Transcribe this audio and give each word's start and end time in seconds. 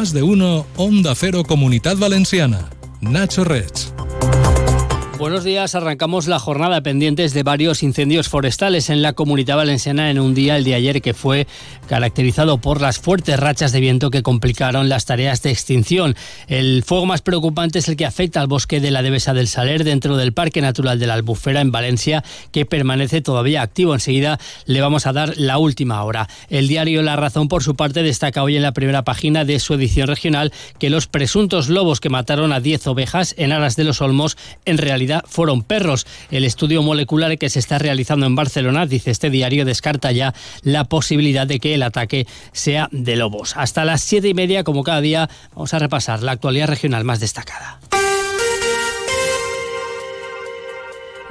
Más 0.00 0.14
de 0.14 0.22
uno, 0.22 0.64
Onda 0.78 1.14
Cero 1.14 1.44
Comunidad 1.44 1.98
Valenciana. 1.98 2.70
Nacho 3.02 3.44
Rech. 3.44 3.99
Buenos 5.20 5.44
días, 5.44 5.74
arrancamos 5.74 6.28
la 6.28 6.38
jornada 6.38 6.80
pendientes 6.80 7.34
de 7.34 7.42
varios 7.42 7.82
incendios 7.82 8.30
forestales 8.30 8.88
en 8.88 9.02
la 9.02 9.12
comunidad 9.12 9.56
valenciana 9.56 10.10
en 10.10 10.18
un 10.18 10.32
día, 10.32 10.56
el 10.56 10.64
de 10.64 10.74
ayer, 10.74 11.02
que 11.02 11.12
fue 11.12 11.46
caracterizado 11.90 12.56
por 12.56 12.80
las 12.80 12.98
fuertes 12.98 13.38
rachas 13.38 13.70
de 13.72 13.80
viento 13.80 14.10
que 14.10 14.22
complicaron 14.22 14.88
las 14.88 15.04
tareas 15.04 15.42
de 15.42 15.50
extinción. 15.50 16.16
El 16.46 16.82
fuego 16.84 17.04
más 17.04 17.20
preocupante 17.20 17.80
es 17.80 17.88
el 17.90 17.96
que 17.96 18.06
afecta 18.06 18.40
al 18.40 18.46
bosque 18.46 18.80
de 18.80 18.90
la 18.90 19.02
Devesa 19.02 19.34
del 19.34 19.46
Saler 19.46 19.84
dentro 19.84 20.16
del 20.16 20.32
Parque 20.32 20.62
Natural 20.62 20.98
de 20.98 21.06
la 21.06 21.14
Albufera 21.14 21.60
en 21.60 21.70
Valencia, 21.70 22.24
que 22.50 22.64
permanece 22.64 23.20
todavía 23.20 23.60
activo. 23.60 23.92
Enseguida 23.92 24.38
le 24.64 24.80
vamos 24.80 25.06
a 25.06 25.12
dar 25.12 25.36
la 25.36 25.58
última 25.58 26.02
hora. 26.02 26.30
El 26.48 26.66
diario 26.66 27.02
La 27.02 27.16
Razón, 27.16 27.48
por 27.48 27.62
su 27.62 27.76
parte, 27.76 28.02
destaca 28.02 28.42
hoy 28.42 28.56
en 28.56 28.62
la 28.62 28.72
primera 28.72 29.04
página 29.04 29.44
de 29.44 29.60
su 29.60 29.74
edición 29.74 30.06
regional 30.06 30.50
que 30.78 30.88
los 30.88 31.08
presuntos 31.08 31.68
lobos 31.68 32.00
que 32.00 32.08
mataron 32.08 32.54
a 32.54 32.60
10 32.60 32.86
ovejas 32.86 33.34
en 33.36 33.52
Aras 33.52 33.76
de 33.76 33.84
los 33.84 34.00
Olmos 34.00 34.38
en 34.64 34.78
realidad 34.78 35.09
fueron 35.26 35.62
perros. 35.62 36.06
El 36.30 36.44
estudio 36.44 36.82
molecular 36.82 37.36
que 37.38 37.50
se 37.50 37.58
está 37.58 37.78
realizando 37.78 38.26
en 38.26 38.34
Barcelona, 38.34 38.86
dice 38.86 39.10
este 39.10 39.30
diario, 39.30 39.64
descarta 39.64 40.12
ya 40.12 40.34
la 40.62 40.84
posibilidad 40.84 41.46
de 41.46 41.60
que 41.60 41.74
el 41.74 41.82
ataque 41.82 42.26
sea 42.52 42.88
de 42.92 43.16
lobos. 43.16 43.56
Hasta 43.56 43.84
las 43.84 44.00
siete 44.02 44.28
y 44.28 44.34
media, 44.34 44.64
como 44.64 44.84
cada 44.84 45.00
día, 45.00 45.28
vamos 45.54 45.74
a 45.74 45.78
repasar 45.78 46.22
la 46.22 46.32
actualidad 46.32 46.68
regional 46.68 47.04
más 47.04 47.20
destacada. 47.20 47.80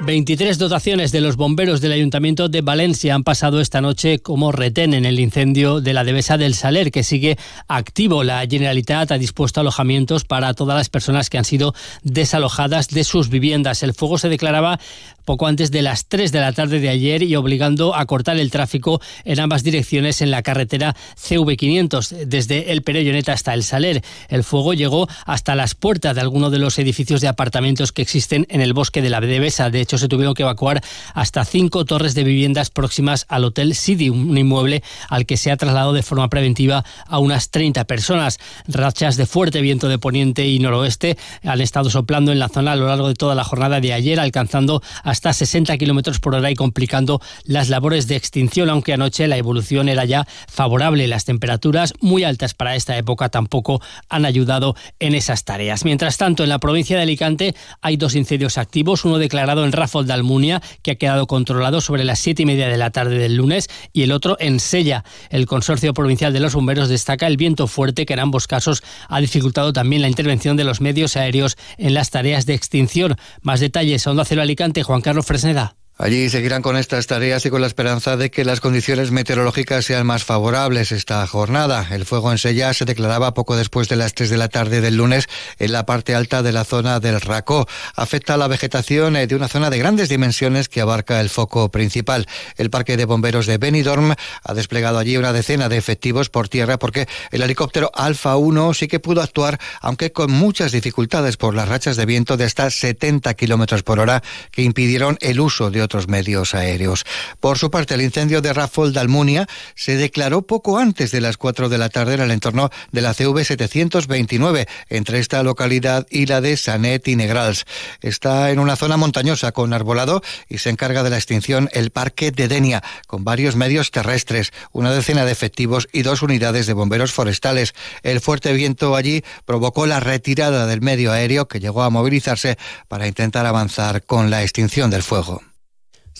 23 0.02 0.56
dotaciones 0.56 1.12
de 1.12 1.20
los 1.20 1.36
bomberos 1.36 1.82
del 1.82 1.92
Ayuntamiento 1.92 2.48
de 2.48 2.62
Valencia 2.62 3.14
han 3.14 3.22
pasado 3.22 3.60
esta 3.60 3.82
noche 3.82 4.18
como 4.18 4.50
retén 4.50 4.94
en 4.94 5.04
el 5.04 5.20
incendio 5.20 5.82
de 5.82 5.92
la 5.92 6.04
Devesa 6.04 6.38
del 6.38 6.54
Saler, 6.54 6.90
que 6.90 7.02
sigue 7.02 7.36
activo. 7.68 8.24
La 8.24 8.40
Generalitat 8.48 9.12
ha 9.12 9.18
dispuesto 9.18 9.60
alojamientos 9.60 10.24
para 10.24 10.54
todas 10.54 10.76
las 10.76 10.88
personas 10.88 11.28
que 11.28 11.36
han 11.36 11.44
sido 11.44 11.74
desalojadas 12.02 12.88
de 12.88 13.04
sus 13.04 13.28
viviendas. 13.28 13.82
El 13.82 13.92
fuego 13.92 14.16
se 14.16 14.30
declaraba 14.30 14.80
poco 15.26 15.46
antes 15.46 15.70
de 15.70 15.82
las 15.82 16.06
3 16.06 16.32
de 16.32 16.40
la 16.40 16.52
tarde 16.52 16.80
de 16.80 16.88
ayer 16.88 17.22
y 17.22 17.36
obligando 17.36 17.94
a 17.94 18.04
cortar 18.06 18.38
el 18.38 18.50
tráfico 18.50 19.00
en 19.24 19.38
ambas 19.38 19.62
direcciones 19.62 20.22
en 20.22 20.30
la 20.30 20.42
carretera 20.42 20.96
CV500, 21.16 22.24
desde 22.26 22.72
el 22.72 22.82
Perelloneta 22.82 23.32
hasta 23.32 23.54
el 23.54 23.62
Saler. 23.62 24.02
El 24.28 24.44
fuego 24.44 24.74
llegó 24.74 25.08
hasta 25.26 25.54
las 25.54 25.74
puertas 25.74 26.14
de 26.14 26.20
algunos 26.20 26.50
de 26.50 26.58
los 26.58 26.78
edificios 26.78 27.20
de 27.20 27.28
apartamentos 27.28 27.92
que 27.92 28.02
existen 28.02 28.46
en 28.48 28.60
el 28.60 28.72
bosque 28.72 29.02
de 29.02 29.10
la 29.10 29.20
Devesa. 29.20 29.70
De 29.70 29.80
hecho, 29.90 29.98
se 29.98 30.08
tuvieron 30.08 30.34
que 30.34 30.44
evacuar 30.44 30.80
hasta 31.14 31.44
cinco 31.44 31.84
torres 31.84 32.14
de 32.14 32.22
viviendas 32.22 32.70
próximas 32.70 33.26
al 33.28 33.44
Hotel 33.44 33.74
City, 33.74 34.08
un 34.08 34.38
inmueble 34.38 34.84
al 35.08 35.26
que 35.26 35.36
se 35.36 35.50
ha 35.50 35.56
trasladado 35.56 35.92
de 35.92 36.04
forma 36.04 36.28
preventiva 36.28 36.84
a 37.06 37.18
unas 37.18 37.50
30 37.50 37.84
personas. 37.84 38.38
Rachas 38.68 39.16
de 39.16 39.26
fuerte 39.26 39.60
viento 39.60 39.88
de 39.88 39.98
poniente 39.98 40.46
y 40.46 40.60
noroeste 40.60 41.18
han 41.44 41.60
estado 41.60 41.90
soplando 41.90 42.30
en 42.30 42.38
la 42.38 42.48
zona 42.48 42.72
a 42.72 42.76
lo 42.76 42.86
largo 42.86 43.08
de 43.08 43.14
toda 43.14 43.34
la 43.34 43.42
jornada 43.42 43.80
de 43.80 43.92
ayer, 43.92 44.20
alcanzando 44.20 44.80
hasta 45.02 45.32
60 45.32 45.76
kilómetros 45.76 46.20
por 46.20 46.36
hora 46.36 46.50
y 46.50 46.54
complicando 46.54 47.20
las 47.44 47.68
labores 47.68 48.06
de 48.06 48.14
extinción, 48.14 48.70
aunque 48.70 48.92
anoche 48.92 49.26
la 49.26 49.38
evolución 49.38 49.88
era 49.88 50.04
ya 50.04 50.26
favorable. 50.48 51.08
Las 51.08 51.24
temperaturas 51.24 51.94
muy 52.00 52.22
altas 52.22 52.54
para 52.54 52.76
esta 52.76 52.96
época 52.96 53.28
tampoco 53.28 53.80
han 54.08 54.24
ayudado 54.24 54.76
en 55.00 55.14
esas 55.14 55.44
tareas. 55.44 55.84
Mientras 55.84 56.16
tanto, 56.16 56.44
en 56.44 56.48
la 56.48 56.60
provincia 56.60 56.96
de 56.96 57.02
Alicante 57.02 57.54
hay 57.80 57.96
dos 57.96 58.14
incendios 58.14 58.56
activos, 58.56 59.04
uno 59.04 59.18
declarado 59.18 59.64
en 59.64 59.72
Rafol 59.80 60.06
de 60.06 60.12
Almunia, 60.12 60.62
que 60.82 60.92
ha 60.92 60.94
quedado 60.96 61.26
controlado 61.26 61.80
sobre 61.80 62.04
las 62.04 62.18
siete 62.18 62.42
y 62.42 62.46
media 62.46 62.68
de 62.68 62.76
la 62.76 62.90
tarde 62.90 63.18
del 63.18 63.36
lunes, 63.36 63.68
y 63.92 64.02
el 64.02 64.12
otro 64.12 64.36
en 64.38 64.60
Sella. 64.60 65.04
El 65.30 65.46
Consorcio 65.46 65.94
Provincial 65.94 66.32
de 66.32 66.40
los 66.40 66.54
Bomberos 66.54 66.88
destaca 66.88 67.26
el 67.26 67.36
viento 67.36 67.66
fuerte 67.66 68.06
que 68.06 68.12
en 68.12 68.20
ambos 68.20 68.46
casos 68.46 68.82
ha 69.08 69.20
dificultado 69.20 69.72
también 69.72 70.02
la 70.02 70.08
intervención 70.08 70.56
de 70.56 70.64
los 70.64 70.80
medios 70.80 71.16
aéreos 71.16 71.56
en 71.78 71.94
las 71.94 72.10
tareas 72.10 72.46
de 72.46 72.54
extinción. 72.54 73.16
Más 73.42 73.60
detalles, 73.60 74.06
Onda 74.06 74.24
Cero 74.24 74.42
Alicante, 74.42 74.82
Juan 74.82 75.00
Carlos 75.00 75.26
Fresneda. 75.26 75.79
Allí 76.02 76.30
seguirán 76.30 76.62
con 76.62 76.78
estas 76.78 77.06
tareas 77.06 77.44
y 77.44 77.50
con 77.50 77.60
la 77.60 77.66
esperanza 77.66 78.16
de 78.16 78.30
que 78.30 78.46
las 78.46 78.60
condiciones 78.60 79.10
meteorológicas 79.10 79.84
sean 79.84 80.06
más 80.06 80.24
favorables 80.24 80.92
esta 80.92 81.26
jornada. 81.26 81.86
El 81.90 82.06
fuego 82.06 82.32
en 82.32 82.38
Sella 82.38 82.72
se 82.72 82.86
declaraba 82.86 83.34
poco 83.34 83.54
después 83.54 83.86
de 83.90 83.96
las 83.96 84.14
3 84.14 84.30
de 84.30 84.38
la 84.38 84.48
tarde 84.48 84.80
del 84.80 84.96
lunes 84.96 85.28
en 85.58 85.72
la 85.72 85.84
parte 85.84 86.14
alta 86.14 86.42
de 86.42 86.52
la 86.52 86.64
zona 86.64 87.00
del 87.00 87.20
Racó. 87.20 87.68
Afecta 87.96 88.32
a 88.32 88.36
la 88.38 88.48
vegetación 88.48 89.14
eh, 89.14 89.26
de 89.26 89.36
una 89.36 89.48
zona 89.48 89.68
de 89.68 89.76
grandes 89.76 90.08
dimensiones 90.08 90.70
que 90.70 90.80
abarca 90.80 91.20
el 91.20 91.28
foco 91.28 91.70
principal. 91.70 92.26
El 92.56 92.70
parque 92.70 92.96
de 92.96 93.04
bomberos 93.04 93.44
de 93.44 93.58
Benidorm 93.58 94.14
ha 94.42 94.54
desplegado 94.54 94.98
allí 94.98 95.18
una 95.18 95.34
decena 95.34 95.68
de 95.68 95.76
efectivos 95.76 96.30
por 96.30 96.48
tierra 96.48 96.78
porque 96.78 97.08
el 97.30 97.42
helicóptero 97.42 97.90
Alfa 97.94 98.36
1 98.36 98.72
sí 98.72 98.88
que 98.88 99.00
pudo 99.00 99.20
actuar, 99.20 99.60
aunque 99.82 100.12
con 100.12 100.30
muchas 100.32 100.72
dificultades 100.72 101.36
por 101.36 101.54
las 101.54 101.68
rachas 101.68 101.98
de 101.98 102.06
viento 102.06 102.38
de 102.38 102.44
hasta 102.44 102.70
70 102.70 103.34
kilómetros 103.34 103.82
por 103.82 104.00
hora 104.00 104.22
que 104.50 104.62
impidieron 104.62 105.18
el 105.20 105.40
uso 105.40 105.70
de 105.70 105.89
otros 105.90 106.06
medios 106.06 106.54
aéreos. 106.54 107.04
Por 107.40 107.58
su 107.58 107.68
parte, 107.68 107.94
el 107.94 108.02
incendio 108.02 108.40
de 108.40 108.52
Rafol 108.52 108.92
de 108.92 109.00
Almunia 109.00 109.48
se 109.74 109.96
declaró 109.96 110.42
poco 110.42 110.78
antes 110.78 111.10
de 111.10 111.20
las 111.20 111.36
4 111.36 111.68
de 111.68 111.78
la 111.78 111.88
tarde 111.88 112.14
en 112.14 112.20
el 112.20 112.30
entorno 112.30 112.70
de 112.92 113.00
la 113.00 113.12
CV 113.12 113.44
729, 113.44 114.68
entre 114.88 115.18
esta 115.18 115.42
localidad 115.42 116.06
y 116.08 116.26
la 116.26 116.40
de 116.40 116.56
Sanet 116.56 117.08
y 117.08 117.16
Negrals. 117.16 117.64
Está 118.02 118.52
en 118.52 118.60
una 118.60 118.76
zona 118.76 118.96
montañosa 118.98 119.50
con 119.50 119.72
arbolado 119.72 120.22
y 120.48 120.58
se 120.58 120.70
encarga 120.70 121.02
de 121.02 121.10
la 121.10 121.16
extinción 121.16 121.68
el 121.72 121.90
Parque 121.90 122.30
de 122.30 122.46
Denia, 122.46 122.84
con 123.08 123.24
varios 123.24 123.56
medios 123.56 123.90
terrestres, 123.90 124.52
una 124.70 124.92
decena 124.92 125.24
de 125.24 125.32
efectivos 125.32 125.88
y 125.92 126.02
dos 126.02 126.22
unidades 126.22 126.68
de 126.68 126.72
bomberos 126.72 127.12
forestales. 127.12 127.74
El 128.04 128.20
fuerte 128.20 128.52
viento 128.52 128.94
allí 128.94 129.24
provocó 129.44 129.86
la 129.86 129.98
retirada 129.98 130.66
del 130.66 130.82
medio 130.82 131.10
aéreo 131.10 131.48
que 131.48 131.58
llegó 131.58 131.82
a 131.82 131.90
movilizarse 131.90 132.58
para 132.86 133.08
intentar 133.08 133.44
avanzar 133.44 134.04
con 134.04 134.30
la 134.30 134.42
extinción 134.42 134.88
del 134.90 135.02
fuego. 135.02 135.49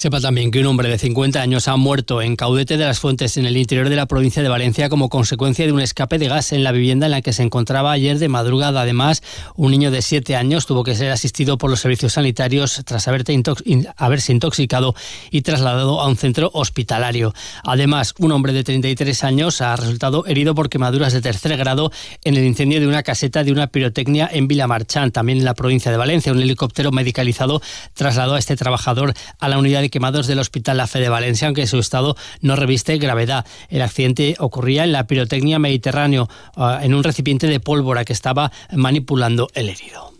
Sepa 0.01 0.19
también 0.19 0.51
que 0.51 0.61
un 0.61 0.67
hombre 0.67 0.89
de 0.89 0.97
50 0.97 1.43
años 1.43 1.69
ha 1.69 1.77
muerto 1.77 2.23
en 2.23 2.35
Caudete 2.35 2.79
de 2.79 2.87
las 2.87 2.99
Fuentes, 3.01 3.37
en 3.37 3.45
el 3.45 3.59
interior 3.59 3.91
de 3.91 3.97
la 3.97 4.07
provincia 4.07 4.43
de 4.43 4.49
Valencia, 4.49 4.89
como 4.89 5.11
consecuencia 5.11 5.67
de 5.67 5.73
un 5.73 5.81
escape 5.83 6.17
de 6.17 6.27
gas 6.27 6.53
en 6.53 6.65
la 6.65 6.73
vivienda 6.73 7.05
en 7.05 7.11
la 7.11 7.21
que 7.21 7.35
se 7.35 7.43
encontraba 7.43 7.93
ayer 7.93 8.19
de 8.19 8.31
madrugada. 8.31 8.81
Además, 8.81 9.23
un 9.57 9.73
niño 9.73 9.91
de 9.91 10.01
7 10.01 10.37
años 10.37 10.65
tuvo 10.65 10.85
que 10.85 10.95
ser 10.95 11.11
asistido 11.11 11.59
por 11.59 11.69
los 11.69 11.81
servicios 11.81 12.15
sanitarios 12.15 12.81
tras 12.87 13.09
haberse 13.09 14.33
intoxicado 14.33 14.95
y 15.31 15.43
trasladado 15.43 16.01
a 16.01 16.09
un 16.09 16.17
centro 16.17 16.51
hospitalario. 16.55 17.35
Además, 17.63 18.15
un 18.17 18.33
hombre 18.33 18.55
de 18.55 18.65
33 18.65 19.23
años 19.25 19.61
ha 19.61 19.77
resultado 19.77 20.25
herido 20.25 20.55
por 20.55 20.71
quemaduras 20.71 21.13
de 21.13 21.21
tercer 21.21 21.59
grado 21.59 21.93
en 22.25 22.39
el 22.39 22.45
incendio 22.47 22.81
de 22.81 22.87
una 22.87 23.03
caseta 23.03 23.45
de 23.45 23.53
una 23.53 23.67
pirotecnia 23.67 24.31
en 24.33 24.49
Vilamarchán, 24.49 25.11
también 25.11 25.41
en 25.41 25.45
la 25.45 25.53
provincia 25.53 25.91
de 25.91 25.99
Valencia. 25.99 26.33
Un 26.33 26.41
helicóptero 26.41 26.91
medicalizado 26.91 27.61
trasladó 27.93 28.37
a 28.37 28.39
este 28.39 28.57
trabajador 28.57 29.13
a 29.39 29.49
la 29.51 29.59
unidad 29.59 29.83
de 29.83 29.90
quemados 29.91 30.27
del 30.27 30.39
Hospital 30.39 30.77
La 30.77 30.87
Fe 30.87 31.01
de 31.01 31.09
Valencia, 31.09 31.47
aunque 31.47 31.67
su 31.67 31.79
estado 31.79 32.17
no 32.41 32.57
reviste 32.57 32.97
gravedad. 32.99 33.47
El 33.69 33.83
accidente 33.83 34.37
ocurría 34.39 34.85
en 34.85 34.93
la 34.93 35.07
pirotecnia 35.07 35.59
Mediterráneo, 35.59 36.29
ah, 36.57 36.81
en 36.83 36.95
un 36.95 37.05
recipiente 37.05 37.47
de 37.47 37.61
pólvora 37.61 38.05
que 38.05 38.13
estaba 38.13 38.53
manipulando 38.73 39.49
el 39.55 39.69
herido. 39.69 40.20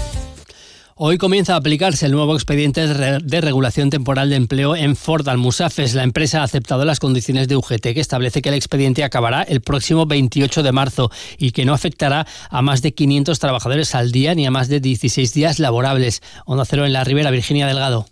Hoy 1.03 1.17
comienza 1.17 1.55
a 1.55 1.57
aplicarse 1.57 2.05
el 2.05 2.11
nuevo 2.11 2.35
expediente 2.35 2.85
de 2.85 3.41
regulación 3.41 3.89
temporal 3.89 4.29
de 4.29 4.35
empleo 4.35 4.75
en 4.75 4.95
Ford 4.95 5.27
Almusafes. 5.27 5.95
La 5.95 6.03
empresa 6.03 6.41
ha 6.41 6.43
aceptado 6.43 6.85
las 6.85 6.99
condiciones 6.99 7.47
de 7.47 7.55
UGT 7.55 7.81
que 7.95 7.99
establece 7.99 8.43
que 8.43 8.49
el 8.49 8.55
expediente 8.55 9.03
acabará 9.03 9.41
el 9.41 9.61
próximo 9.61 10.05
28 10.05 10.61
de 10.61 10.71
marzo 10.71 11.09
y 11.39 11.53
que 11.53 11.65
no 11.65 11.73
afectará 11.73 12.27
a 12.51 12.61
más 12.61 12.83
de 12.83 12.93
500 12.93 13.39
trabajadores 13.39 13.95
al 13.95 14.11
día 14.11 14.35
ni 14.35 14.45
a 14.45 14.51
más 14.51 14.67
de 14.69 14.79
16 14.79 15.33
días 15.33 15.57
laborables. 15.57 16.21
Onda 16.45 16.65
Cero 16.65 16.85
en 16.85 16.93
la 16.93 17.03
Ribera, 17.03 17.31
Virginia 17.31 17.65
Delgado. 17.65 18.05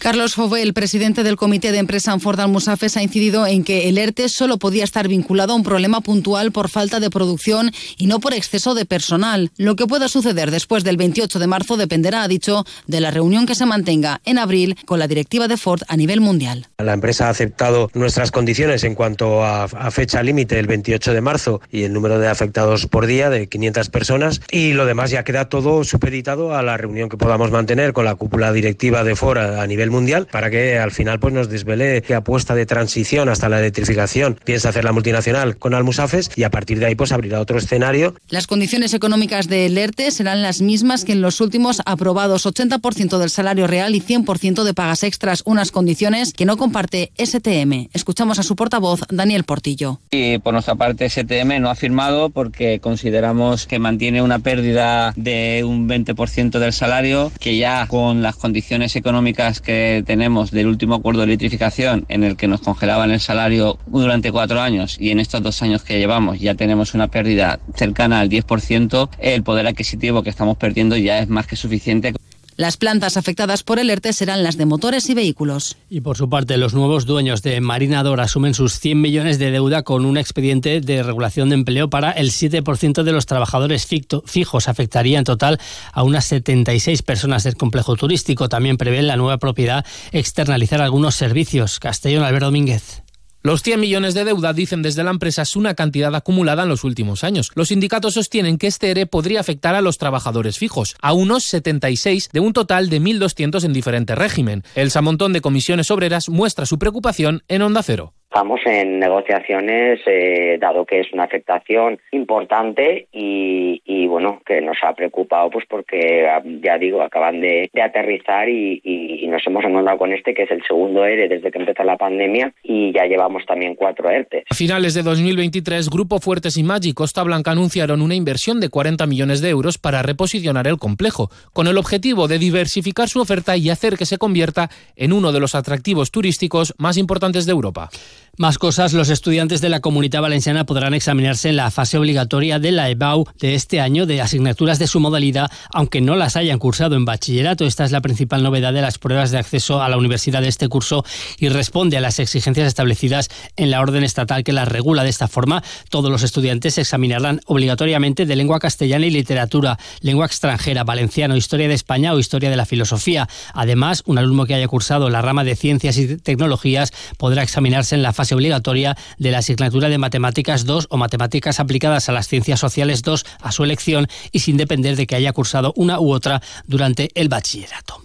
Carlos 0.00 0.34
Fové, 0.34 0.62
el 0.62 0.72
presidente 0.72 1.22
del 1.22 1.36
comité 1.36 1.72
de 1.72 1.78
empresa 1.78 2.18
Ford 2.18 2.40
Almusafes, 2.40 2.96
ha 2.96 3.02
incidido 3.02 3.46
en 3.46 3.64
que 3.64 3.90
el 3.90 3.98
ERTE 3.98 4.30
solo 4.30 4.56
podía 4.56 4.82
estar 4.82 5.08
vinculado 5.08 5.52
a 5.52 5.56
un 5.56 5.62
problema 5.62 6.00
puntual 6.00 6.52
por 6.52 6.70
falta 6.70 7.00
de 7.00 7.10
producción 7.10 7.70
y 7.98 8.06
no 8.06 8.18
por 8.18 8.32
exceso 8.32 8.74
de 8.74 8.86
personal. 8.86 9.50
Lo 9.58 9.76
que 9.76 9.86
pueda 9.86 10.08
suceder 10.08 10.50
después 10.50 10.84
del 10.84 10.96
28 10.96 11.38
de 11.38 11.46
marzo 11.46 11.76
dependerá, 11.76 12.22
ha 12.22 12.28
dicho, 12.28 12.64
de 12.86 13.00
la 13.02 13.10
reunión 13.10 13.44
que 13.44 13.54
se 13.54 13.66
mantenga 13.66 14.22
en 14.24 14.38
abril 14.38 14.74
con 14.86 14.98
la 14.98 15.06
directiva 15.06 15.48
de 15.48 15.58
Ford 15.58 15.82
a 15.86 15.98
nivel 15.98 16.22
mundial. 16.22 16.66
La 16.78 16.94
empresa 16.94 17.26
ha 17.26 17.30
aceptado 17.30 17.90
nuestras 17.92 18.30
condiciones 18.30 18.84
en 18.84 18.94
cuanto 18.94 19.44
a, 19.44 19.64
a 19.64 19.90
fecha 19.90 20.22
límite, 20.22 20.58
el 20.58 20.66
28 20.66 21.12
de 21.12 21.20
marzo, 21.20 21.60
y 21.70 21.82
el 21.82 21.92
número 21.92 22.18
de 22.18 22.28
afectados 22.28 22.86
por 22.86 23.04
día 23.04 23.28
de 23.28 23.48
500 23.48 23.90
personas. 23.90 24.40
Y 24.50 24.72
lo 24.72 24.86
demás 24.86 25.10
ya 25.10 25.24
queda 25.24 25.50
todo 25.50 25.84
supeditado 25.84 26.54
a 26.56 26.62
la 26.62 26.78
reunión 26.78 27.10
que 27.10 27.18
podamos 27.18 27.50
mantener 27.50 27.92
con 27.92 28.06
la 28.06 28.14
cúpula 28.14 28.50
directiva 28.54 29.04
de 29.04 29.14
Ford 29.14 29.38
a 29.38 29.66
nivel 29.66 29.89
mundial 29.90 30.26
para 30.30 30.50
que 30.50 30.78
al 30.78 30.90
final 30.90 31.20
pues 31.20 31.34
nos 31.34 31.48
desvele 31.48 32.02
qué 32.02 32.14
apuesta 32.14 32.54
de 32.54 32.66
transición 32.66 33.28
hasta 33.28 33.48
la 33.48 33.58
electrificación 33.58 34.38
piensa 34.44 34.70
hacer 34.70 34.84
la 34.84 34.92
multinacional 34.92 35.56
con 35.56 35.74
Almusafes 35.74 36.30
y 36.36 36.44
a 36.44 36.50
partir 36.50 36.78
de 36.78 36.86
ahí 36.86 36.94
pues 36.94 37.12
abrirá 37.12 37.40
otro 37.40 37.58
escenario. 37.58 38.14
Las 38.28 38.46
condiciones 38.46 38.94
económicas 38.94 39.48
del 39.48 39.76
ERTE 39.76 40.10
serán 40.10 40.42
las 40.42 40.60
mismas 40.60 41.04
que 41.04 41.12
en 41.12 41.20
los 41.20 41.40
últimos 41.40 41.82
aprobados 41.86 42.46
80% 42.46 43.18
del 43.18 43.30
salario 43.30 43.66
real 43.66 43.94
y 43.94 44.00
100% 44.00 44.64
de 44.64 44.74
pagas 44.74 45.02
extras, 45.02 45.42
unas 45.44 45.70
condiciones 45.70 46.32
que 46.32 46.44
no 46.44 46.56
comparte 46.56 47.12
STM. 47.16 47.88
Escuchamos 47.92 48.38
a 48.38 48.42
su 48.42 48.56
portavoz 48.56 49.00
Daniel 49.10 49.44
Portillo. 49.44 50.00
Y 50.10 50.38
por 50.38 50.52
nuestra 50.52 50.74
parte 50.74 51.08
STM 51.08 51.60
no 51.60 51.70
ha 51.70 51.74
firmado 51.74 52.30
porque 52.30 52.80
consideramos 52.80 53.66
que 53.66 53.78
mantiene 53.78 54.22
una 54.22 54.38
pérdida 54.38 55.12
de 55.16 55.62
un 55.64 55.88
20% 55.88 56.58
del 56.58 56.72
salario 56.72 57.32
que 57.38 57.56
ya 57.56 57.86
con 57.86 58.22
las 58.22 58.36
condiciones 58.36 58.96
económicas 58.96 59.60
que 59.60 59.79
tenemos 60.06 60.50
del 60.50 60.66
último 60.66 60.94
acuerdo 60.94 61.20
de 61.20 61.26
electrificación 61.26 62.04
en 62.08 62.24
el 62.24 62.36
que 62.36 62.48
nos 62.48 62.60
congelaban 62.60 63.10
el 63.10 63.20
salario 63.20 63.78
durante 63.86 64.32
cuatro 64.32 64.60
años 64.60 64.96
y 65.00 65.10
en 65.10 65.20
estos 65.20 65.42
dos 65.42 65.62
años 65.62 65.82
que 65.82 65.98
llevamos 65.98 66.38
ya 66.38 66.54
tenemos 66.54 66.94
una 66.94 67.08
pérdida 67.08 67.60
cercana 67.74 68.20
al 68.20 68.28
10%, 68.28 69.10
el 69.18 69.42
poder 69.42 69.66
adquisitivo 69.66 70.22
que 70.22 70.30
estamos 70.30 70.56
perdiendo 70.56 70.96
ya 70.96 71.18
es 71.18 71.28
más 71.28 71.46
que 71.46 71.56
suficiente. 71.56 72.12
Las 72.60 72.76
plantas 72.76 73.16
afectadas 73.16 73.62
por 73.62 73.78
el 73.78 73.88
ERTE 73.88 74.12
serán 74.12 74.42
las 74.42 74.58
de 74.58 74.66
motores 74.66 75.08
y 75.08 75.14
vehículos. 75.14 75.78
Y 75.88 76.02
por 76.02 76.18
su 76.18 76.28
parte, 76.28 76.58
los 76.58 76.74
nuevos 76.74 77.06
dueños 77.06 77.40
de 77.40 77.58
Marinador 77.62 78.20
asumen 78.20 78.52
sus 78.52 78.78
100 78.78 79.00
millones 79.00 79.38
de 79.38 79.50
deuda 79.50 79.82
con 79.82 80.04
un 80.04 80.18
expediente 80.18 80.82
de 80.82 81.02
regulación 81.02 81.48
de 81.48 81.54
empleo 81.54 81.88
para 81.88 82.10
el 82.10 82.32
7% 82.32 83.02
de 83.02 83.12
los 83.12 83.24
trabajadores 83.24 83.88
fijos. 84.26 84.68
Afectaría 84.68 85.18
en 85.18 85.24
total 85.24 85.58
a 85.90 86.02
unas 86.02 86.26
76 86.26 87.00
personas 87.00 87.44
del 87.44 87.56
complejo 87.56 87.96
turístico. 87.96 88.50
También 88.50 88.76
prevé 88.76 89.00
la 89.00 89.16
nueva 89.16 89.38
propiedad 89.38 89.86
externalizar 90.12 90.82
algunos 90.82 91.14
servicios. 91.14 91.80
Castellón 91.80 92.24
Alberto 92.24 92.44
Domínguez. 92.44 93.02
Los 93.42 93.62
100 93.62 93.80
millones 93.80 94.12
de 94.12 94.26
deuda, 94.26 94.52
dicen 94.52 94.82
desde 94.82 95.02
la 95.02 95.10
empresa, 95.10 95.42
es 95.42 95.56
una 95.56 95.74
cantidad 95.74 96.14
acumulada 96.14 96.64
en 96.64 96.68
los 96.68 96.84
últimos 96.84 97.24
años. 97.24 97.50
Los 97.54 97.68
sindicatos 97.68 98.12
sostienen 98.12 98.58
que 98.58 98.66
este 98.66 98.90
ERE 98.90 99.06
podría 99.06 99.40
afectar 99.40 99.74
a 99.74 99.80
los 99.80 99.96
trabajadores 99.96 100.58
fijos, 100.58 100.94
a 101.00 101.14
unos 101.14 101.44
76 101.44 102.28
de 102.34 102.40
un 102.40 102.52
total 102.52 102.90
de 102.90 103.00
1.200 103.00 103.64
en 103.64 103.72
diferente 103.72 104.14
régimen. 104.14 104.62
El 104.74 104.90
Samontón 104.90 105.32
de 105.32 105.40
Comisiones 105.40 105.90
Obreras 105.90 106.28
muestra 106.28 106.66
su 106.66 106.78
preocupación 106.78 107.42
en 107.48 107.62
Onda 107.62 107.82
Cero. 107.82 108.12
Estamos 108.32 108.60
en 108.64 109.00
negociaciones, 109.00 109.98
eh, 110.06 110.56
dado 110.60 110.86
que 110.86 111.00
es 111.00 111.12
una 111.12 111.24
afectación 111.24 111.98
importante 112.12 113.08
y, 113.12 114.06
bueno, 114.06 114.40
que 114.46 114.60
nos 114.60 114.76
ha 114.82 114.94
preocupado, 114.94 115.50
pues 115.50 115.64
porque 115.68 116.28
ya 116.62 116.78
digo, 116.78 117.02
acaban 117.02 117.40
de, 117.40 117.68
aterrizar 117.82 118.48
y, 118.48 118.80
y, 118.84 119.26
nos 119.26 119.44
hemos 119.46 119.64
encontrado 119.64 119.98
con 119.98 120.12
este, 120.12 120.32
que 120.32 120.44
es 120.44 120.50
el 120.52 120.62
segundo 120.62 121.04
ERE 121.04 121.26
desde 121.26 121.50
que 121.50 121.58
empezó 121.58 121.82
la 121.82 121.96
pandemia 121.96 122.52
y 122.62 122.92
ya 122.92 123.04
llevamos 123.04 123.44
también 123.46 123.74
cuatro 123.74 124.08
ERTE. 124.08 124.44
A 124.48 124.54
finales 124.54 124.94
de 124.94 125.02
2023, 125.02 125.90
Grupo 125.90 126.20
Fuertes 126.20 126.56
y 126.56 126.62
Maggi 126.62 126.92
Costa 126.92 127.24
Blanca 127.24 127.50
anunciaron 127.50 128.00
una 128.00 128.14
inversión 128.14 128.60
de 128.60 128.68
40 128.68 129.06
millones 129.06 129.40
de 129.40 129.50
euros 129.50 129.78
para 129.78 130.02
reposicionar 130.02 130.68
el 130.68 130.78
complejo, 130.78 131.30
con 131.52 131.66
el 131.66 131.76
objetivo 131.76 132.28
de 132.28 132.38
diversificar 132.38 133.08
su 133.08 133.20
oferta 133.20 133.56
y 133.56 133.70
hacer 133.70 133.96
que 133.96 134.06
se 134.06 134.18
convierta 134.18 134.68
en 134.94 135.12
uno 135.12 135.32
de 135.32 135.40
los 135.40 135.56
atractivos 135.56 136.12
turísticos 136.12 136.74
más 136.78 136.96
importantes 136.96 137.44
de 137.44 137.52
Europa. 137.52 137.90
Más 138.38 138.58
cosas, 138.58 138.92
los 138.94 139.10
estudiantes 139.10 139.60
de 139.60 139.68
la 139.68 139.80
Comunidad 139.80 140.22
Valenciana 140.22 140.64
podrán 140.64 140.94
examinarse 140.94 141.50
en 141.50 141.56
la 141.56 141.70
fase 141.70 141.98
obligatoria 141.98 142.58
de 142.58 142.72
la 142.72 142.88
EBAU 142.88 143.26
de 143.38 143.54
este 143.54 143.80
año 143.80 144.06
de 144.06 144.22
asignaturas 144.22 144.78
de 144.78 144.86
su 144.86 144.98
modalidad, 144.98 145.50
aunque 145.72 146.00
no 146.00 146.16
las 146.16 146.36
hayan 146.36 146.58
cursado 146.58 146.96
en 146.96 147.04
bachillerato. 147.04 147.66
Esta 147.66 147.84
es 147.84 147.90
la 147.90 148.00
principal 148.00 148.42
novedad 148.42 148.72
de 148.72 148.80
las 148.80 148.98
pruebas 148.98 149.30
de 149.30 149.38
acceso 149.38 149.82
a 149.82 149.88
la 149.88 149.98
universidad 149.98 150.40
de 150.40 150.48
este 150.48 150.68
curso 150.68 151.04
y 151.38 151.48
responde 151.48 151.98
a 151.98 152.00
las 152.00 152.18
exigencias 152.18 152.66
establecidas 152.66 153.28
en 153.56 153.70
la 153.70 153.80
orden 153.80 154.04
estatal 154.04 154.42
que 154.42 154.52
las 154.52 154.68
regula. 154.68 155.04
De 155.04 155.10
esta 155.10 155.28
forma, 155.28 155.62
todos 155.90 156.10
los 156.10 156.22
estudiantes 156.22 156.74
se 156.74 156.82
examinarán 156.82 157.40
obligatoriamente 157.46 158.26
de 158.26 158.36
lengua 158.36 158.58
castellana 158.58 159.06
y 159.06 159.10
literatura, 159.10 159.78
lengua 160.00 160.26
extranjera, 160.26 160.84
valenciano, 160.84 161.36
historia 161.36 161.68
de 161.68 161.74
España 161.74 162.14
o 162.14 162.18
historia 162.18 162.48
de 162.48 162.56
la 162.56 162.64
filosofía. 162.64 163.28
Además, 163.52 164.02
un 164.06 164.18
alumno 164.18 164.46
que 164.46 164.54
haya 164.54 164.68
cursado 164.68 165.10
la 165.10 165.20
rama 165.20 165.44
de 165.44 165.56
ciencias 165.56 165.98
y 165.98 166.16
tecnologías 166.16 166.92
podrá 167.18 167.42
examinarse 167.42 167.96
en 167.96 168.02
la 168.02 168.14
fase 168.20 168.34
obligatoria 168.34 168.98
de 169.16 169.30
la 169.30 169.38
asignatura 169.38 169.88
de 169.88 169.96
Matemáticas 169.96 170.66
2 170.66 170.88
o 170.90 170.98
Matemáticas 170.98 171.58
aplicadas 171.58 172.10
a 172.10 172.12
las 172.12 172.28
ciencias 172.28 172.60
sociales 172.60 173.00
2 173.00 173.24
a 173.40 173.50
su 173.50 173.64
elección 173.64 174.08
y 174.30 174.40
sin 174.40 174.58
depender 174.58 174.94
de 174.94 175.06
que 175.06 175.16
haya 175.16 175.32
cursado 175.32 175.72
una 175.74 175.98
u 175.98 176.12
otra 176.12 176.42
durante 176.66 177.08
el 177.14 177.30
bachillerato. 177.30 178.02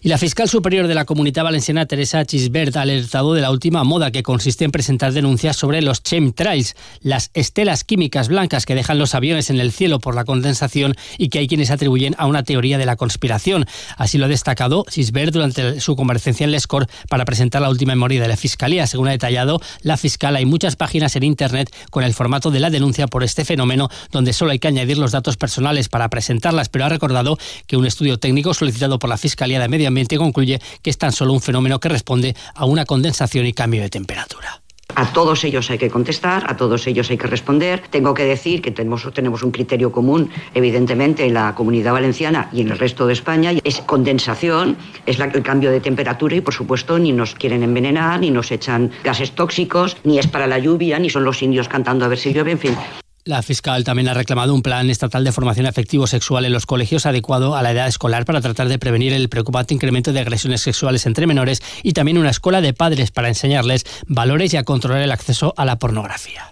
Y 0.00 0.08
la 0.10 0.18
fiscal 0.18 0.48
superior 0.48 0.86
de 0.86 0.94
la 0.94 1.04
Comunidad 1.04 1.42
Valenciana, 1.42 1.86
Teresa 1.86 2.24
Chisbert, 2.24 2.76
ha 2.76 2.82
alertado 2.82 3.34
de 3.34 3.40
la 3.40 3.50
última 3.50 3.82
moda 3.82 4.12
que 4.12 4.22
consiste 4.22 4.64
en 4.64 4.70
presentar 4.70 5.12
denuncias 5.12 5.56
sobre 5.56 5.82
los 5.82 6.04
chemtrails, 6.04 6.76
las 7.00 7.30
estelas 7.34 7.82
químicas 7.82 8.28
blancas 8.28 8.64
que 8.64 8.76
dejan 8.76 8.98
los 8.98 9.16
aviones 9.16 9.50
en 9.50 9.58
el 9.58 9.72
cielo 9.72 9.98
por 9.98 10.14
la 10.14 10.24
condensación 10.24 10.94
y 11.16 11.30
que 11.30 11.40
hay 11.40 11.48
quienes 11.48 11.72
atribuyen 11.72 12.14
a 12.18 12.26
una 12.26 12.44
teoría 12.44 12.78
de 12.78 12.86
la 12.86 12.94
conspiración. 12.94 13.66
Así 13.96 14.18
lo 14.18 14.26
ha 14.26 14.28
destacado 14.28 14.84
Chisbert 14.88 15.32
durante 15.32 15.80
su 15.80 15.96
conversación 15.96 16.48
en 16.48 16.52
Lescor 16.52 16.86
para 17.08 17.24
presentar 17.24 17.62
la 17.62 17.70
última 17.70 17.94
memoria 17.94 18.22
de 18.22 18.28
la 18.28 18.36
Fiscalía. 18.36 18.86
Según 18.86 19.08
ha 19.08 19.12
detallado 19.12 19.47
la 19.82 19.96
fiscal, 19.96 20.36
hay 20.36 20.44
muchas 20.44 20.76
páginas 20.76 21.16
en 21.16 21.22
Internet 21.22 21.74
con 21.90 22.04
el 22.04 22.14
formato 22.14 22.50
de 22.50 22.60
la 22.60 22.70
denuncia 22.70 23.06
por 23.06 23.24
este 23.24 23.44
fenómeno, 23.44 23.88
donde 24.12 24.32
solo 24.32 24.52
hay 24.52 24.58
que 24.58 24.68
añadir 24.68 24.98
los 24.98 25.12
datos 25.12 25.36
personales 25.36 25.88
para 25.88 26.08
presentarlas, 26.08 26.68
pero 26.68 26.84
ha 26.84 26.88
recordado 26.88 27.38
que 27.66 27.76
un 27.76 27.86
estudio 27.86 28.18
técnico 28.18 28.54
solicitado 28.54 28.98
por 28.98 29.10
la 29.10 29.18
Fiscalía 29.18 29.60
de 29.60 29.68
Medio 29.68 29.88
Ambiente 29.88 30.18
concluye 30.18 30.60
que 30.82 30.90
es 30.90 30.98
tan 30.98 31.12
solo 31.12 31.32
un 31.32 31.40
fenómeno 31.40 31.80
que 31.80 31.88
responde 31.88 32.36
a 32.54 32.64
una 32.64 32.84
condensación 32.84 33.46
y 33.46 33.52
cambio 33.52 33.82
de 33.82 33.90
temperatura. 33.90 34.62
A 34.98 35.12
todos 35.12 35.44
ellos 35.44 35.70
hay 35.70 35.78
que 35.78 35.90
contestar, 35.90 36.50
a 36.50 36.56
todos 36.56 36.84
ellos 36.88 37.08
hay 37.08 37.16
que 37.16 37.28
responder. 37.28 37.84
Tengo 37.88 38.14
que 38.14 38.24
decir 38.24 38.60
que 38.60 38.72
tenemos, 38.72 39.04
un 39.44 39.52
criterio 39.52 39.92
común, 39.92 40.28
evidentemente, 40.54 41.24
en 41.24 41.34
la 41.34 41.54
comunidad 41.54 41.92
valenciana 41.92 42.48
y 42.52 42.62
en 42.62 42.70
el 42.72 42.78
resto 42.80 43.06
de 43.06 43.12
España. 43.12 43.52
Es 43.62 43.80
condensación, 43.82 44.76
es 45.06 45.20
el 45.20 45.42
cambio 45.44 45.70
de 45.70 45.78
temperatura 45.78 46.34
y, 46.34 46.40
por 46.40 46.52
supuesto, 46.52 46.98
ni 46.98 47.12
nos 47.12 47.36
quieren 47.36 47.62
envenenar, 47.62 48.18
ni 48.18 48.32
nos 48.32 48.50
echan 48.50 48.90
gases 49.04 49.36
tóxicos, 49.36 49.98
ni 50.02 50.18
es 50.18 50.26
para 50.26 50.48
la 50.48 50.58
lluvia, 50.58 50.98
ni 50.98 51.10
son 51.10 51.22
los 51.22 51.44
indios 51.44 51.68
cantando 51.68 52.04
a 52.04 52.08
ver 52.08 52.18
si 52.18 52.32
llueve, 52.32 52.50
en 52.50 52.58
fin. 52.58 52.76
La 53.24 53.42
fiscal 53.42 53.84
también 53.84 54.08
ha 54.08 54.14
reclamado 54.14 54.54
un 54.54 54.62
plan 54.62 54.88
estatal 54.88 55.22
de 55.22 55.32
formación 55.32 55.66
afectivo 55.66 56.06
sexual 56.06 56.44
en 56.44 56.52
los 56.52 56.66
colegios 56.66 57.04
adecuado 57.04 57.56
a 57.56 57.62
la 57.62 57.72
edad 57.72 57.86
escolar 57.86 58.24
para 58.24 58.40
tratar 58.40 58.68
de 58.68 58.78
prevenir 58.78 59.12
el 59.12 59.28
preocupante 59.28 59.74
incremento 59.74 60.12
de 60.12 60.20
agresiones 60.20 60.62
sexuales 60.62 61.04
entre 61.04 61.26
menores 61.26 61.62
y 61.82 61.92
también 61.92 62.18
una 62.18 62.30
escuela 62.30 62.60
de 62.60 62.72
padres 62.72 63.10
para 63.10 63.28
enseñarles 63.28 63.84
valores 64.06 64.54
y 64.54 64.56
a 64.56 64.64
controlar 64.64 65.02
el 65.02 65.12
acceso 65.12 65.52
a 65.56 65.64
la 65.64 65.78
pornografía. 65.78 66.50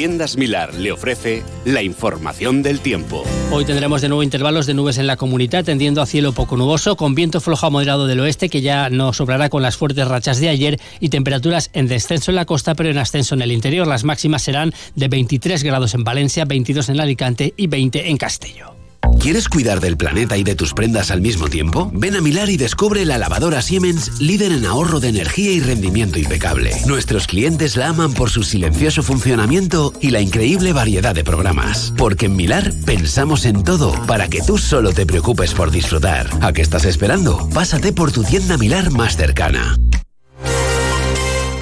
Tiendas 0.00 0.38
Milar 0.38 0.72
le 0.76 0.92
ofrece 0.92 1.42
la 1.66 1.82
información 1.82 2.62
del 2.62 2.80
tiempo. 2.80 3.22
Hoy 3.52 3.66
tendremos 3.66 4.00
de 4.00 4.08
nuevo 4.08 4.22
intervalos 4.22 4.64
de 4.64 4.72
nubes 4.72 4.96
en 4.96 5.06
la 5.06 5.18
comunidad, 5.18 5.62
tendiendo 5.62 6.00
a 6.00 6.06
cielo 6.06 6.32
poco 6.32 6.56
nuboso, 6.56 6.96
con 6.96 7.14
viento 7.14 7.38
flojo 7.38 7.66
a 7.66 7.70
moderado 7.70 8.06
del 8.06 8.20
oeste 8.20 8.48
que 8.48 8.62
ya 8.62 8.88
no 8.88 9.12
sobrará 9.12 9.50
con 9.50 9.60
las 9.60 9.76
fuertes 9.76 10.08
rachas 10.08 10.40
de 10.40 10.48
ayer 10.48 10.80
y 11.00 11.10
temperaturas 11.10 11.68
en 11.74 11.86
descenso 11.86 12.30
en 12.30 12.36
la 12.36 12.46
costa 12.46 12.74
pero 12.74 12.88
en 12.88 12.96
ascenso 12.96 13.34
en 13.34 13.42
el 13.42 13.52
interior. 13.52 13.86
Las 13.86 14.04
máximas 14.04 14.40
serán 14.40 14.72
de 14.94 15.08
23 15.08 15.62
grados 15.64 15.92
en 15.92 16.02
Valencia, 16.02 16.46
22 16.46 16.88
en 16.88 16.98
Alicante 16.98 17.52
y 17.58 17.66
20 17.66 18.08
en 18.08 18.16
Castelló. 18.16 18.79
¿Quieres 19.20 19.50
cuidar 19.50 19.80
del 19.80 19.98
planeta 19.98 20.38
y 20.38 20.44
de 20.44 20.54
tus 20.54 20.72
prendas 20.72 21.10
al 21.10 21.20
mismo 21.20 21.48
tiempo? 21.48 21.90
Ven 21.92 22.16
a 22.16 22.22
Milar 22.22 22.48
y 22.48 22.56
descubre 22.56 23.04
la 23.04 23.18
lavadora 23.18 23.60
Siemens, 23.60 24.18
líder 24.18 24.50
en 24.50 24.64
ahorro 24.64 24.98
de 24.98 25.08
energía 25.08 25.52
y 25.52 25.60
rendimiento 25.60 26.18
impecable. 26.18 26.74
Nuestros 26.86 27.26
clientes 27.26 27.76
la 27.76 27.88
aman 27.88 28.14
por 28.14 28.30
su 28.30 28.42
silencioso 28.42 29.02
funcionamiento 29.02 29.92
y 30.00 30.08
la 30.08 30.22
increíble 30.22 30.72
variedad 30.72 31.14
de 31.14 31.22
programas. 31.22 31.92
Porque 31.98 32.26
en 32.26 32.36
Milar 32.36 32.72
pensamos 32.86 33.44
en 33.44 33.62
todo 33.62 33.92
para 34.06 34.28
que 34.28 34.40
tú 34.40 34.56
solo 34.56 34.92
te 34.92 35.04
preocupes 35.04 35.52
por 35.52 35.70
disfrutar. 35.70 36.30
¿A 36.40 36.54
qué 36.54 36.62
estás 36.62 36.86
esperando? 36.86 37.46
Pásate 37.52 37.92
por 37.92 38.12
tu 38.12 38.24
tienda 38.24 38.56
Milar 38.56 38.90
más 38.90 39.18
cercana. 39.18 39.76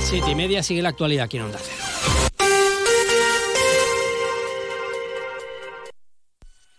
Siete 0.08 0.30
y 0.30 0.34
media 0.36 0.62
sigue 0.62 0.80
la 0.80 0.90
actualidad 0.90 1.24
aquí 1.24 1.38
en 1.38 1.42
Onda. 1.42 1.58